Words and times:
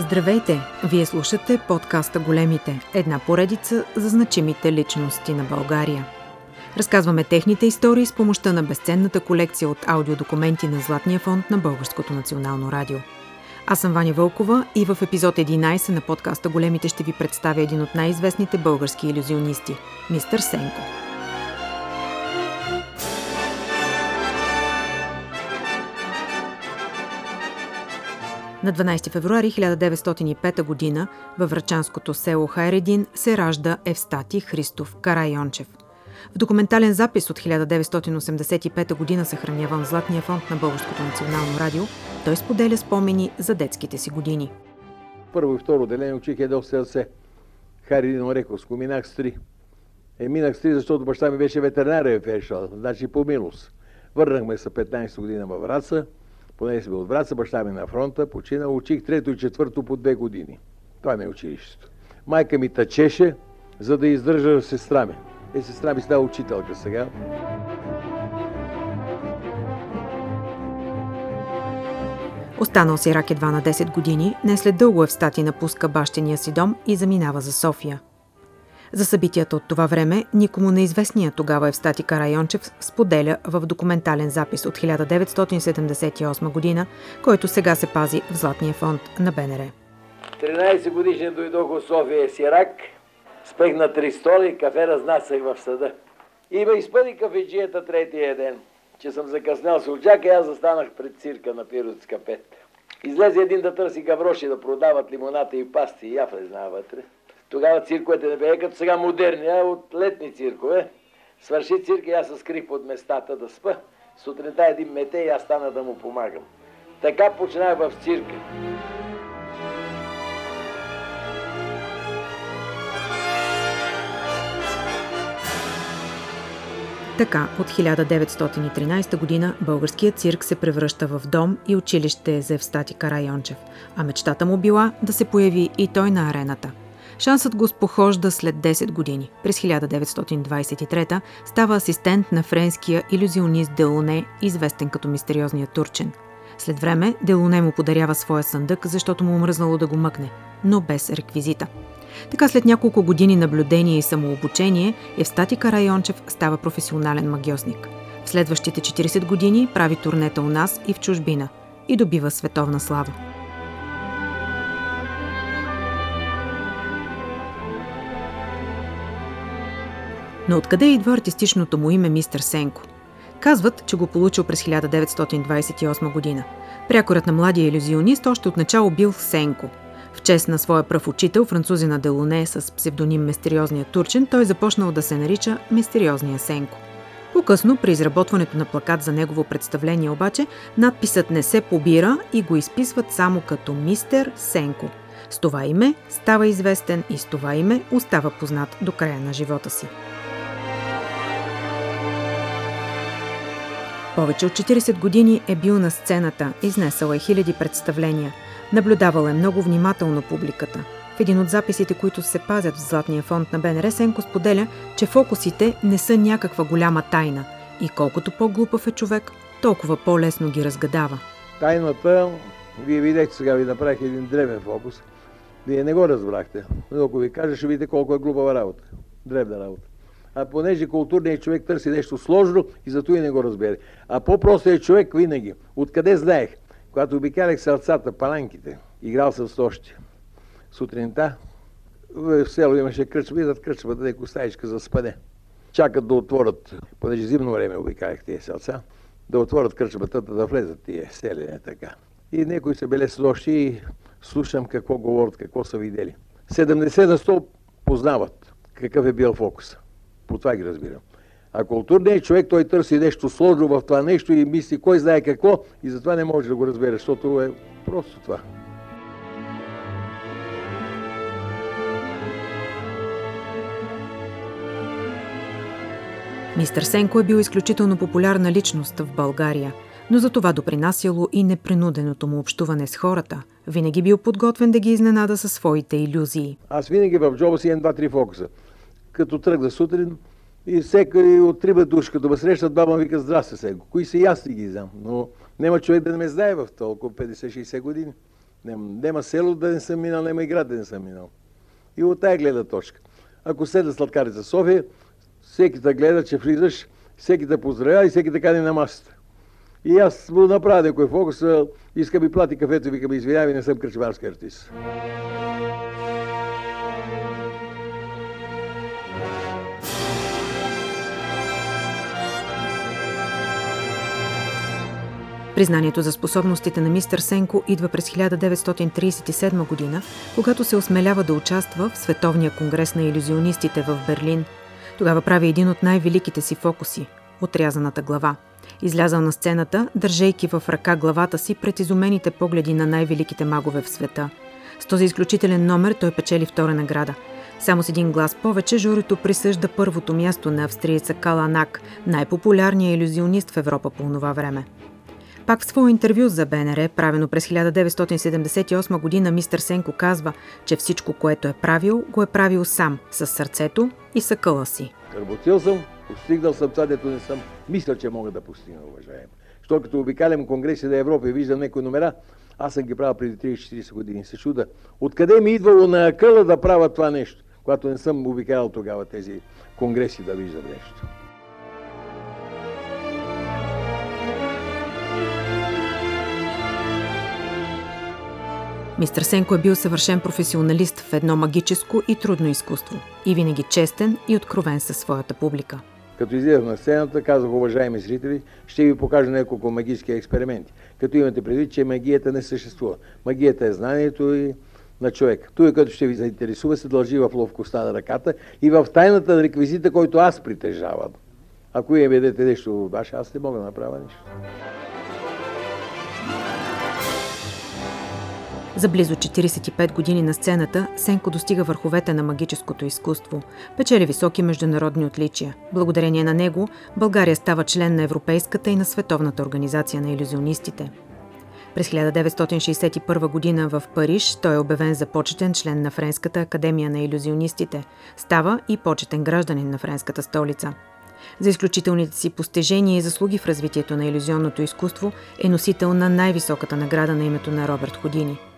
Здравейте! 0.00 0.60
Вие 0.84 1.06
слушате 1.06 1.60
подкаста 1.68 2.18
Големите, 2.18 2.80
една 2.94 3.18
поредица 3.18 3.84
за 3.96 4.08
значимите 4.08 4.72
личности 4.72 5.32
на 5.34 5.44
България. 5.44 6.06
Разказваме 6.76 7.24
техните 7.24 7.66
истории 7.66 8.06
с 8.06 8.12
помощта 8.12 8.52
на 8.52 8.62
безценната 8.62 9.20
колекция 9.20 9.68
от 9.68 9.78
аудиодокументи 9.86 10.68
на 10.68 10.80
Златния 10.80 11.18
фонд 11.18 11.50
на 11.50 11.58
Българското 11.58 12.12
национално 12.12 12.72
радио. 12.72 12.98
Аз 13.66 13.80
съм 13.80 13.92
Ваня 13.92 14.12
Вълкова 14.12 14.66
и 14.74 14.84
в 14.84 14.98
епизод 15.02 15.36
11 15.36 15.88
на 15.88 16.00
подкаста 16.00 16.48
Големите 16.48 16.88
ще 16.88 17.04
ви 17.04 17.12
представя 17.12 17.60
един 17.60 17.82
от 17.82 17.94
най-известните 17.94 18.58
български 18.58 19.08
иллюзионисти– 19.08 19.76
мистер 20.10 20.38
Сенко. 20.38 21.07
На 28.64 28.72
12 28.72 29.10
февруари 29.10 29.50
1905 29.50 30.94
г. 30.94 31.06
във 31.38 31.50
врачанското 31.50 32.14
село 32.14 32.46
Хайредин 32.46 33.06
се 33.14 33.36
ражда 33.36 33.78
Евстати 33.84 34.40
Христов 34.40 34.96
Карайончев. 34.96 35.66
В 36.34 36.38
документален 36.38 36.92
запис 36.92 37.30
от 37.30 37.38
1985 37.38 39.16
г. 39.16 39.24
съхраняван 39.24 39.84
в 39.84 39.88
Златния 39.88 40.22
фонд 40.22 40.50
на 40.50 40.56
Българското 40.56 41.02
национално 41.02 41.58
радио, 41.60 41.82
той 42.24 42.36
споделя 42.36 42.76
спомени 42.76 43.30
за 43.38 43.54
детските 43.54 43.98
си 43.98 44.10
години. 44.10 44.52
Първо 45.32 45.54
и 45.54 45.58
второ 45.58 45.82
отделение 45.82 46.14
учих 46.14 46.40
едно 46.40 46.62
селце. 46.62 47.08
Хайредин 47.82 48.22
Орековско. 48.22 48.76
Минах 48.76 49.08
с 49.08 49.14
три. 49.14 49.36
Е, 50.18 50.28
минах 50.28 50.56
с 50.56 50.60
три, 50.60 50.74
защото 50.74 51.04
баща 51.04 51.30
ми 51.30 51.38
беше 51.38 51.60
ветеринарен 51.60 52.20
фешал, 52.20 52.68
значи 52.72 53.06
по 53.06 53.24
милост. 53.24 53.72
Върнахме 54.14 54.58
се 54.58 54.70
15 54.70 55.20
година 55.20 55.46
във 55.46 55.62
Враца, 55.62 56.06
поне 56.58 56.82
си 56.82 56.90
от 56.90 57.08
Враца, 57.08 57.34
баща 57.34 57.64
ми 57.64 57.72
на 57.72 57.86
фронта, 57.86 58.30
почина, 58.30 58.68
учих 58.68 59.04
трето 59.04 59.30
и 59.30 59.36
четвърто 59.36 59.82
по 59.82 59.96
две 59.96 60.14
години. 60.14 60.58
Това 61.02 61.16
ми 61.16 61.24
е 61.24 61.28
училището. 61.28 61.90
Майка 62.26 62.58
ми 62.58 62.68
тъчеше, 62.68 63.34
за 63.80 63.98
да 63.98 64.08
издържа 64.08 64.62
сестра 64.62 65.06
ми. 65.06 65.14
Е, 65.54 65.62
сестра 65.62 65.94
ми 65.94 66.00
става 66.00 66.24
учителка 66.24 66.74
сега. 66.74 67.08
Останал 72.60 72.96
си 72.96 73.14
рак 73.14 73.30
едва 73.30 73.50
на 73.50 73.62
10 73.62 73.94
години, 73.94 74.36
не 74.44 74.56
след 74.56 74.76
дълго 74.76 75.02
Евстати 75.02 75.42
напуска 75.42 75.88
бащения 75.88 76.38
си 76.38 76.52
дом 76.52 76.76
и 76.86 76.96
заминава 76.96 77.40
за 77.40 77.52
София. 77.52 78.00
За 78.92 79.04
събитията 79.04 79.56
от 79.56 79.62
това 79.68 79.86
време 79.86 80.24
никому 80.34 80.70
неизвестният 80.70 81.34
тогава 81.34 81.68
Евстати 81.68 82.02
Карайончев 82.02 82.60
споделя 82.80 83.36
в 83.44 83.66
документален 83.66 84.30
запис 84.30 84.66
от 84.66 84.78
1978 84.78 86.52
година, 86.52 86.86
който 87.24 87.48
сега 87.48 87.74
се 87.74 87.86
пази 87.86 88.20
в 88.20 88.36
Златния 88.36 88.74
фонд 88.74 89.00
на 89.20 89.32
БНР. 89.32 89.70
13 90.40 90.90
годишни 90.90 91.30
дойдох 91.30 91.70
от 91.70 91.84
София 91.84 92.30
си 92.30 92.50
рак, 92.50 92.70
спех 93.44 93.76
на 93.76 93.92
три 93.92 94.12
столи, 94.12 94.58
кафе 94.58 94.86
разнасях 94.86 95.42
в 95.42 95.60
съда. 95.60 95.92
И 96.50 96.64
ме 96.64 96.72
изпъди 96.72 97.16
кафеджията 97.16 97.84
третия 97.84 98.36
ден, 98.36 98.58
че 98.98 99.12
съм 99.12 99.26
закъснял 99.26 99.80
с 99.80 99.88
очака 99.88 100.28
и 100.28 100.30
аз 100.30 100.46
застанах 100.46 100.90
пред 100.90 101.20
цирка 101.20 101.54
на 101.54 101.64
Пиротска 101.64 102.18
5. 102.18 102.38
Излезе 103.04 103.40
един 103.40 103.60
да 103.60 103.74
търси 103.74 104.02
гавроши 104.02 104.48
да 104.48 104.60
продават 104.60 105.12
лимоната 105.12 105.56
и 105.56 105.72
пасти 105.72 106.06
и 106.06 106.14
я 106.14 106.26
влезна 106.26 106.70
вътре. 106.70 106.98
Тогава 107.48 107.80
цирковете 107.80 108.26
не 108.26 108.36
бяха 108.36 108.58
като 108.58 108.76
сега 108.76 108.96
модерни, 108.96 109.46
а 109.46 109.62
от 109.64 109.94
летни 109.94 110.32
циркове. 110.32 110.90
Свърши 111.40 111.82
цирк 111.84 112.06
и 112.06 112.12
аз 112.12 112.28
се 112.28 112.36
скрих 112.36 112.66
под 112.66 112.84
местата 112.84 113.36
да 113.36 113.48
спа. 113.48 113.76
Сутринта 114.16 114.66
един 114.66 114.92
мете 114.92 115.18
и 115.18 115.28
аз 115.28 115.42
стана 115.42 115.70
да 115.70 115.82
му 115.82 115.98
помагам. 115.98 116.42
Така 117.02 117.32
починах 117.38 117.78
в 117.78 117.92
цирка. 118.02 118.34
Така, 127.18 127.48
от 127.60 127.70
1913 127.70 129.18
година 129.20 129.54
българският 129.60 130.18
цирк 130.18 130.44
се 130.44 130.54
превръща 130.54 131.06
в 131.06 131.22
дом 131.26 131.58
и 131.68 131.76
училище 131.76 132.40
за 132.40 132.54
Евстати 132.54 132.94
Карайончев, 132.94 133.56
а 133.96 134.04
мечтата 134.04 134.46
му 134.46 134.56
била 134.56 134.92
да 135.02 135.12
се 135.12 135.24
появи 135.24 135.70
и 135.78 135.88
той 135.88 136.10
на 136.10 136.30
арената. 136.30 136.72
Шансът 137.18 137.56
го 137.56 137.68
спохожда 137.68 138.30
след 138.30 138.56
10 138.56 138.92
години. 138.92 139.30
През 139.42 139.60
1923 139.60 141.20
става 141.44 141.76
асистент 141.76 142.32
на 142.32 142.42
френския 142.42 143.02
иллюзионист 143.10 143.74
Делоне, 143.76 144.24
известен 144.42 144.88
като 144.88 145.08
мистериозния 145.08 145.66
турчен. 145.66 146.12
След 146.58 146.80
време 146.80 147.14
Делоне 147.22 147.62
му 147.62 147.72
подарява 147.72 148.14
своя 148.14 148.42
съндък, 148.42 148.86
защото 148.86 149.24
му 149.24 149.34
омръзнало 149.34 149.78
да 149.78 149.86
го 149.86 149.96
мъкне, 149.96 150.30
но 150.64 150.80
без 150.80 151.10
реквизита. 151.10 151.66
Така 152.30 152.48
след 152.48 152.64
няколко 152.64 153.02
години 153.02 153.36
наблюдение 153.36 153.98
и 153.98 154.02
самообучение, 154.02 154.94
Евстати 155.18 155.56
Карайончев 155.56 156.22
става 156.28 156.56
професионален 156.56 157.30
магиосник. 157.30 157.88
В 158.24 158.30
следващите 158.30 158.80
40 158.80 159.26
години 159.26 159.68
прави 159.74 159.96
турнета 159.96 160.42
у 160.42 160.48
нас 160.48 160.80
и 160.86 160.92
в 160.92 161.00
чужбина 161.00 161.48
и 161.88 161.96
добива 161.96 162.30
световна 162.30 162.80
слава. 162.80 163.27
Но 170.48 170.56
откъде 170.56 170.86
идва 170.86 171.12
артистичното 171.12 171.78
му 171.78 171.90
име 171.90 172.08
мистер 172.08 172.40
Сенко? 172.40 172.82
Казват, 173.40 173.86
че 173.86 173.96
го 173.96 174.06
получил 174.06 174.44
през 174.44 174.62
1928 174.62 176.12
година. 176.12 176.44
Прякорът 176.88 177.26
на 177.26 177.32
младия 177.32 177.68
иллюзионист 177.68 178.26
още 178.26 178.48
отначало 178.48 178.90
бил 178.90 179.12
Сенко– 179.12 179.70
в 180.18 180.22
чест 180.22 180.48
на 180.48 180.58
своя 180.58 180.82
пръв 180.82 181.08
учител, 181.08 181.44
французина 181.44 181.98
Делоне 181.98 182.46
с 182.46 182.72
псевдоним 182.72 183.24
Мистериозния 183.24 183.84
турчен, 183.84 184.26
той 184.26 184.44
започнал 184.44 184.92
да 184.92 185.02
се 185.02 185.16
нарича 185.16 185.58
Мистериозния 185.70 186.38
Сенко. 186.38 186.78
По-късно, 187.32 187.76
при 187.76 187.92
изработването 187.92 188.56
на 188.56 188.64
плакат 188.64 189.02
за 189.02 189.12
негово 189.12 189.44
представление 189.44 190.10
обаче, 190.10 190.46
надписът 190.78 191.30
не 191.30 191.42
се 191.42 191.60
побира 191.60 192.18
и 192.32 192.42
го 192.42 192.56
изписват 192.56 193.12
само 193.12 193.40
като 193.40 193.72
Мистер 193.74 194.32
Сенко. 194.36 194.88
С 195.30 195.38
това 195.38 195.64
име 195.66 195.94
става 196.08 196.46
известен 196.46 197.02
и 197.10 197.18
с 197.18 197.24
това 197.24 197.54
име 197.54 197.82
остава 197.92 198.30
познат 198.30 198.76
до 198.82 198.92
края 198.92 199.20
на 199.20 199.32
живота 199.32 199.70
си. 199.70 199.86
Повече 204.18 204.46
от 204.46 204.52
40 204.52 205.00
години 205.00 205.42
е 205.48 205.56
бил 205.56 205.78
на 205.78 205.90
сцената, 205.90 206.52
изнесъл 206.62 207.12
е 207.12 207.18
хиляди 207.18 207.52
представления– 207.52 208.32
Наблюдавал 208.72 209.28
е 209.28 209.32
много 209.32 209.62
внимателно 209.62 210.22
публиката. 210.22 210.84
В 211.16 211.20
един 211.20 211.40
от 211.40 211.48
записите, 211.48 211.94
които 211.94 212.22
се 212.22 212.38
пазят 212.38 212.74
в 212.74 212.88
Златния 212.88 213.22
фонд 213.22 213.52
на 213.52 213.58
БНР, 213.58 213.90
Сенко 213.90 214.22
споделя, 214.22 214.66
че 214.96 215.06
фокусите 215.06 215.76
не 215.84 215.98
са 215.98 216.16
някаква 216.16 216.64
голяма 216.64 217.02
тайна 217.02 217.44
и 217.80 217.88
колкото 217.88 218.30
по-глупав 218.38 218.86
е 218.86 218.90
човек, 218.90 219.32
толкова 219.62 219.96
по-лесно 219.96 220.50
ги 220.50 220.64
разгадава. 220.64 221.18
Тайната, 221.60 222.30
вие 222.86 223.00
видяхте 223.00 223.34
сега, 223.34 223.54
ви 223.54 223.64
направих 223.64 224.00
един 224.00 224.26
древен 224.26 224.60
фокус. 224.60 225.02
Вие 225.66 225.84
не 225.84 225.94
го 225.94 226.08
разбрахте. 226.08 226.64
Но 226.90 227.04
ако 227.04 227.18
ви 227.18 227.32
кажа, 227.32 227.56
ще 227.56 227.66
видите 227.66 227.86
колко 227.86 228.14
е 228.14 228.18
глупава 228.18 228.54
работа. 228.54 228.82
Древна 229.26 229.60
работа. 229.60 229.87
А 230.40 230.44
понеже 230.44 230.86
културният 230.86 231.42
човек 231.42 231.64
търси 231.66 231.90
нещо 231.90 232.18
сложно 232.18 232.66
и 232.86 232.90
зато 232.90 233.14
и 233.14 233.20
не 233.20 233.30
го 233.30 233.44
разбере. 233.44 233.76
А 234.08 234.20
по-простият 234.20 234.82
човек 234.82 235.14
винаги. 235.14 235.54
Откъде 235.76 236.16
знаех? 236.16 236.56
Когато 236.92 237.16
обикалях 237.16 237.60
сърцата, 237.60 238.12
паланките, 238.12 238.78
играл 239.02 239.32
съм 239.32 239.48
с 239.48 239.58
още. 239.58 239.96
Сутринта 240.72 241.36
в 242.14 242.46
село 242.46 242.76
имаше 242.76 243.04
кръчма 243.04 243.40
и 243.40 243.44
зад 243.44 243.60
кръчмата 243.60 244.02
да 244.02 244.26
стаичка 244.26 244.66
за 244.66 244.80
спане. 244.80 245.16
Чакат 245.72 246.06
да 246.06 246.14
отворят, 246.14 246.74
понеже 247.00 247.22
зимно 247.22 247.52
време 247.52 247.76
обикалях 247.76 248.24
тези 248.24 248.42
селца, 248.42 248.80
да 249.30 249.38
отворят 249.38 249.74
кръчмата, 249.74 250.20
да 250.20 250.46
влезат 250.46 250.82
тия 250.82 251.08
селения 251.10 251.60
така. 251.64 251.94
И 252.32 252.44
някои 252.44 252.74
са 252.74 252.88
били 252.88 253.08
с 253.08 253.18
още 253.18 253.50
и 253.50 253.80
слушам 254.22 254.66
какво 254.66 254.98
говорят, 254.98 255.36
какво 255.36 255.64
са 255.64 255.78
видели. 255.78 256.14
70 256.52 257.06
на 257.06 257.18
100 257.18 257.44
познават 257.84 258.52
какъв 258.74 259.06
е 259.06 259.12
бил 259.12 259.34
фокус. 259.34 259.76
По 260.28 260.38
това 260.38 260.56
ги 260.56 260.64
разбирам. 260.64 261.00
А 261.52 261.64
културният 261.64 262.24
човек, 262.24 262.46
той 262.50 262.64
търси 262.64 262.98
нещо 262.98 263.28
сложно 263.28 263.68
в 263.68 263.82
това 263.86 264.02
нещо 264.02 264.32
и 264.32 264.44
мисли 264.44 264.80
кой 264.80 264.98
знае 264.98 265.20
какво 265.20 265.64
и 265.82 265.90
затова 265.90 266.16
не 266.16 266.24
може 266.24 266.48
да 266.48 266.56
го 266.56 266.66
разбере, 266.66 266.92
защото 266.92 267.42
е 267.42 267.50
просто 267.86 268.20
това. 268.20 268.38
Мистер 276.56 276.82
Сенко 276.82 277.20
е 277.20 277.24
бил 277.24 277.36
изключително 277.36 277.96
популярна 277.96 278.52
личност 278.52 278.98
в 278.98 279.14
България, 279.16 279.72
но 280.10 280.18
за 280.18 280.30
това 280.30 280.52
допринасяло 280.52 281.28
и 281.32 281.44
непринуденото 281.44 282.26
му 282.26 282.38
общуване 282.38 282.86
с 282.86 282.96
хората. 282.96 283.42
Винаги 283.66 284.02
бил 284.02 284.18
подготвен 284.18 284.70
да 284.70 284.80
ги 284.80 284.90
изненада 284.90 285.36
със 285.36 285.52
своите 285.52 285.96
иллюзии. 285.96 286.58
Аз 286.70 286.88
винаги 286.88 287.18
в 287.18 287.36
джоба 287.36 287.58
си 287.58 287.68
имам 287.68 287.80
два-три 287.80 288.08
фокуса. 288.08 288.48
Като 289.18 289.38
тръгна 289.38 289.70
сутрин, 289.70 290.16
и 290.66 290.80
всеки 290.80 291.18
от 291.18 291.60
три 291.60 291.84
души, 291.84 292.12
като 292.12 292.28
ме 292.28 292.36
срещат, 292.36 292.74
баба 292.74 292.96
вика, 292.96 293.18
здрасти 293.18 293.56
сега. 293.56 293.80
Кои 293.90 294.04
са, 294.04 294.18
аз 294.18 294.48
ги 294.48 294.68
знам. 294.68 294.90
Но 295.04 295.28
няма 295.58 295.80
човек 295.80 296.02
да 296.02 296.10
не 296.10 296.16
ме 296.16 296.28
знае 296.28 296.54
в 296.54 296.68
толкова 296.78 297.14
50-60 297.14 297.80
години. 297.80 298.12
Нема, 298.64 298.88
нема 299.02 299.22
село 299.22 299.54
да 299.54 299.68
не 299.68 299.80
съм 299.80 300.00
минал, 300.00 300.22
нема 300.22 300.44
и 300.44 300.46
град 300.46 300.68
да 300.68 300.74
не 300.74 300.84
съм 300.84 301.04
минал. 301.04 301.30
И 301.96 302.04
от 302.04 302.20
тая 302.20 302.38
гледа 302.38 302.64
точка. 302.64 303.00
Ако 303.44 303.66
седа 303.66 303.92
сладкарица 303.92 304.44
София, 304.44 304.84
всеки 305.42 305.80
те 305.80 305.94
гледа, 305.94 306.24
че 306.24 306.36
влизаш, 306.36 306.88
всеки 307.16 307.46
те 307.46 307.56
поздравя 307.56 308.06
и 308.06 308.10
всеки 308.10 308.32
те 308.32 308.40
кани 308.40 308.60
на 308.60 308.72
масата. 308.72 309.16
И 309.84 309.98
аз 309.98 310.30
му 310.30 310.46
направя 310.46 310.82
някой 310.82 311.08
фокус, 311.08 311.44
иска 311.96 312.20
ми 312.20 312.30
плати 312.30 312.56
кафето, 312.56 312.90
вика 312.90 313.08
ми 313.08 313.16
извинявай, 313.16 313.54
не 313.54 313.62
съм 313.62 313.78
кръчмарски 313.78 314.26
артист. 314.26 314.72
Признанието 325.58 326.02
за 326.02 326.12
способностите 326.12 326.80
на 326.80 326.88
мистер 326.88 327.18
Сенко 327.18 327.62
идва 327.68 327.88
през 327.88 328.10
1937 328.10 329.68
година, 329.68 330.02
когато 330.34 330.64
се 330.64 330.76
осмелява 330.76 331.24
да 331.24 331.32
участва 331.32 331.88
в 331.88 331.98
Световния 331.98 332.50
конгрес 332.50 332.94
на 332.94 333.02
иллюзионистите 333.02 333.82
в 333.82 333.98
Берлин. 334.06 334.44
Тогава 334.98 335.20
прави 335.20 335.48
един 335.48 335.68
от 335.68 335.82
най-великите 335.82 336.40
си 336.40 336.54
фокуси– 336.54 337.06
отрязаната 337.40 338.02
глава. 338.02 338.36
Излязал 338.82 339.20
на 339.20 339.32
сцената, 339.32 339.88
държейки 339.94 340.46
в 340.46 340.62
ръка 340.68 340.96
главата 340.96 341.38
си 341.38 341.54
пред 341.54 341.80
изумените 341.80 342.30
погледи 342.30 342.74
на 342.74 342.86
най-великите 342.86 343.44
магове 343.44 343.82
в 343.82 343.88
света. 343.88 344.30
С 344.80 344.86
този 344.86 345.04
изключителен 345.04 345.66
номер 345.66 345.92
той 345.92 346.10
печели 346.10 346.46
втора 346.46 346.74
награда– 346.74 347.14
само 347.60 347.82
с 347.82 347.88
един 347.88 348.12
глас 348.12 348.34
повече 348.34 348.78
журито 348.78 349.16
присъжда 349.16 349.68
първото 349.68 350.14
място 350.14 350.50
на 350.50 350.64
австриеца 350.64 351.14
Каланак, 351.14 351.80
най-популярният 352.06 353.00
иллюзионист 353.00 353.50
в 353.50 353.56
Европа 353.56 353.90
по 353.90 354.02
това 354.02 354.32
време. 354.32 354.64
Пак 355.48 355.60
в 355.60 355.66
свое 355.66 355.90
интервю 355.90 356.28
за 356.28 356.46
БНР, 356.46 356.88
правено 356.88 357.28
през 357.28 357.48
1978 357.48 359.00
година, 359.00 359.30
мистер 359.30 359.58
Сенко 359.58 359.92
казва, 359.92 360.32
че 360.64 360.76
всичко, 360.76 361.12
което 361.12 361.48
е 361.48 361.52
правил, 361.52 362.04
го 362.10 362.22
е 362.22 362.26
правил 362.26 362.64
сам, 362.64 362.98
с 363.10 363.26
сърцето 363.26 363.90
и 364.14 364.20
съкъла 364.20 364.66
си. 364.66 364.94
Работил 365.16 365.60
съм, 365.60 365.84
постигнал 366.08 366.52
съм 366.52 366.70
това, 366.70 366.86
дето 366.86 367.08
не 367.08 367.18
съм 367.18 367.40
мисля, 367.68 367.98
че 367.98 368.10
мога 368.10 368.30
да 368.30 368.40
постигна, 368.40 368.80
уважаем. 368.92 369.28
Що 369.62 369.80
като 369.82 370.00
обикалям 370.00 370.46
конгреси 370.46 370.86
на 370.86 370.96
Европа 370.96 371.28
и 371.28 371.32
виждам 371.32 371.60
някои 371.60 371.82
номера, 371.82 372.12
аз 372.58 372.74
съм 372.74 372.82
ги 372.82 372.94
правил 372.94 373.14
преди 373.14 373.56
30-40 373.56 373.92
години. 373.92 374.24
Се 374.24 374.36
чуда. 374.36 374.66
Откъде 375.00 375.40
ми 375.40 375.50
идвало 375.50 375.86
на 375.86 376.06
акъла 376.06 376.44
да 376.44 376.60
правя 376.60 376.88
това 376.88 377.10
нещо, 377.10 377.44
когато 377.64 377.88
не 377.88 377.98
съм 377.98 378.26
обикалял 378.26 378.68
тогава 378.68 379.04
тези 379.04 379.40
конгреси 379.78 380.22
да 380.22 380.34
виждам 380.34 380.64
нещо. 380.64 381.06
Мистер 388.98 389.22
Сенко 389.22 389.54
е 389.54 389.58
бил 389.58 389.74
съвършен 389.74 390.20
професионалист 390.20 391.00
в 391.00 391.12
едно 391.12 391.36
магическо 391.36 392.02
и 392.08 392.14
трудно 392.14 392.48
изкуство 392.48 392.96
и 393.26 393.34
винаги 393.34 393.62
честен 393.62 394.16
и 394.28 394.36
откровен 394.36 394.80
със 394.80 394.96
своята 394.96 395.34
публика. 395.34 395.80
Като 396.18 396.36
излизах 396.36 396.64
на 396.64 396.76
сцената, 396.76 397.22
казах, 397.22 397.50
уважаеми 397.50 397.98
зрители, 397.98 398.42
ще 398.66 398.84
ви 398.84 398.94
покажа 398.94 399.30
няколко 399.30 399.70
магически 399.70 400.12
експерименти. 400.12 400.72
Като 401.00 401.16
имате 401.16 401.42
предвид, 401.42 401.72
че 401.72 401.84
магията 401.84 402.32
не 402.32 402.42
съществува. 402.42 402.94
Магията 403.26 403.66
е 403.66 403.72
знанието 403.72 404.34
и 404.34 404.54
на 405.00 405.10
човек. 405.10 405.50
Той, 405.54 405.72
като 405.72 405.90
ще 405.90 406.06
ви 406.06 406.14
заинтересува, 406.14 406.76
се 406.76 406.88
дължи 406.88 407.18
в 407.18 407.30
ловкостта 407.34 407.84
на 407.84 407.94
ръката 407.94 408.34
и 408.62 408.70
в 408.70 408.86
тайната 408.94 409.34
на 409.34 409.42
реквизита, 409.42 409.90
който 409.90 410.18
аз 410.18 410.40
притежавам. 410.40 411.12
Ако 411.72 411.92
вие 411.92 412.08
ведете 412.08 412.44
нещо 412.44 412.88
ваше, 412.88 413.16
аз 413.16 413.34
не 413.34 413.40
мога 413.40 413.58
да 413.58 413.64
направя 413.64 413.98
нищо. 413.98 414.24
За 418.78 418.88
близо 418.88 419.14
45 419.14 419.92
години 419.92 420.22
на 420.22 420.34
сцената 420.34 420.86
Сенко 420.96 421.30
достига 421.30 421.64
върховете 421.64 422.14
на 422.14 422.22
магическото 422.22 422.84
изкуство, 422.84 423.42
печели 423.76 424.06
високи 424.06 424.42
международни 424.42 425.04
отличия. 425.04 425.54
Благодарение 425.72 426.24
на 426.24 426.34
него 426.34 426.68
България 426.96 427.36
става 427.36 427.64
член 427.64 427.94
на 427.94 428.02
Европейската 428.02 428.70
и 428.70 428.76
на 428.76 428.84
Световната 428.84 429.42
организация 429.42 430.02
на 430.02 430.10
иллюзионистите. 430.10 430.90
През 431.74 431.90
1961 431.90 433.28
година 433.28 433.68
в 433.68 433.82
Париж 433.94 434.34
той 434.34 434.54
е 434.54 434.58
обявен 434.58 434.94
за 434.94 435.06
почетен 435.06 435.54
член 435.54 435.82
на 435.82 435.90
Френската 435.90 436.40
академия 436.40 436.90
на 436.90 436.98
иллюзионистите. 436.98 437.84
Става 438.16 438.60
и 438.68 438.76
почетен 438.76 439.24
гражданин 439.24 439.70
на 439.70 439.78
френската 439.78 440.22
столица. 440.22 440.74
За 441.40 441.50
изключителните 441.50 442.16
си 442.16 442.30
постижения 442.30 442.96
и 442.96 443.00
заслуги 443.00 443.38
в 443.38 443.46
развитието 443.46 443.96
на 443.96 444.04
иллюзионното 444.04 444.62
изкуство 444.62 445.12
е 445.44 445.48
носител 445.48 445.94
на 445.94 446.08
най-високата 446.08 446.76
награда 446.76 447.14
на 447.14 447.24
името 447.24 447.50
на 447.50 447.68
Роберт 447.68 447.96
Ходини– 447.96 448.38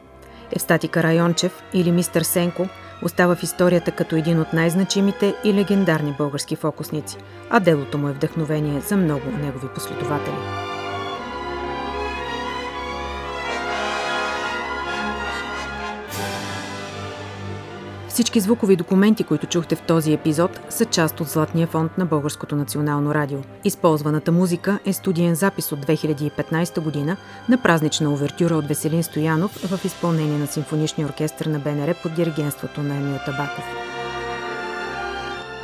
Евстати 0.53 0.89
Карайончев 0.89 1.63
или 1.75 1.93
Мистер 1.93 2.23
Сенко 2.23 2.69
остава 3.03 3.35
в 3.35 3.43
историята 3.43 3.93
като 3.93 4.17
един 4.17 4.41
от 4.41 4.53
най-значимите 4.53 5.35
и 5.45 5.55
легендарни 5.55 6.15
български 6.19 6.57
фокусници, 6.57 7.17
а 7.51 7.61
делото 7.61 7.99
му 7.99 8.09
е 8.09 8.13
вдъхновение 8.13 8.81
за 8.81 8.97
много 8.97 9.31
негови 9.43 9.69
последователи. 9.75 10.70
Всички 18.11 18.41
звукови 18.41 18.77
документи, 18.77 19.25
които 19.25 19.47
чухте 19.47 19.77
в 19.77 19.83
този 19.83 20.13
епизод, 20.13 20.61
са 20.69 20.85
част 20.85 21.21
от 21.21 21.29
Златния 21.29 21.67
фонд 21.67 21.99
на 21.99 22.07
Българското 22.07 22.57
национално 22.57 23.15
радио. 23.15 23.39
Използваната 23.65 24.33
музика 24.33 24.79
е 24.85 24.93
студиен 24.93 25.35
запис 25.35 25.73
от 25.73 25.87
2015 25.87 26.81
година 26.81 27.17
на 27.49 27.63
празнична 27.63 28.13
овертюра 28.13 28.55
от 28.55 28.69
Веселин 28.69 29.03
Стоянов 29.03 29.51
в 29.51 29.85
изпълнение 29.85 30.39
на 30.39 30.47
Симфоничния 30.47 31.09
оркестър 31.09 31.47
на 31.47 31.59
БНР 31.59 31.95
под 32.03 32.15
диригенството 32.15 32.83
на 32.83 32.97
Емил 32.97 33.19
Табаков. 33.27 33.65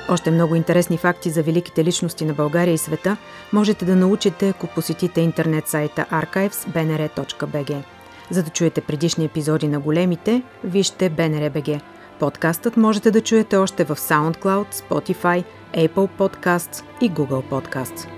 Още 0.08 0.30
много 0.30 0.54
интересни 0.54 0.96
факти 0.96 1.30
за 1.30 1.42
великите 1.42 1.84
личности 1.84 2.24
на 2.24 2.34
България 2.34 2.74
и 2.74 2.78
света 2.78 3.16
можете 3.52 3.84
да 3.84 3.96
научите, 3.96 4.48
ако 4.48 4.66
посетите 4.66 5.20
интернет 5.20 5.68
сайта 5.68 6.06
archives.bnr.bg. 6.12 7.82
За 8.30 8.42
да 8.42 8.50
чуете 8.50 8.80
предишни 8.80 9.24
епизоди 9.24 9.68
на 9.68 9.80
големите, 9.80 10.42
вижте 10.64 11.10
BNR.bg– 11.10 11.80
Подкастът 12.18 12.76
можете 12.76 13.10
да 13.10 13.20
чуете 13.20 13.56
още 13.56 13.84
в 13.84 13.96
SoundCloud, 13.96 14.74
Spotify, 14.74 15.44
Apple 15.74 16.08
Podcasts 16.18 16.84
и 17.00 17.10
Google 17.10 17.42
Podcasts. 17.50 18.15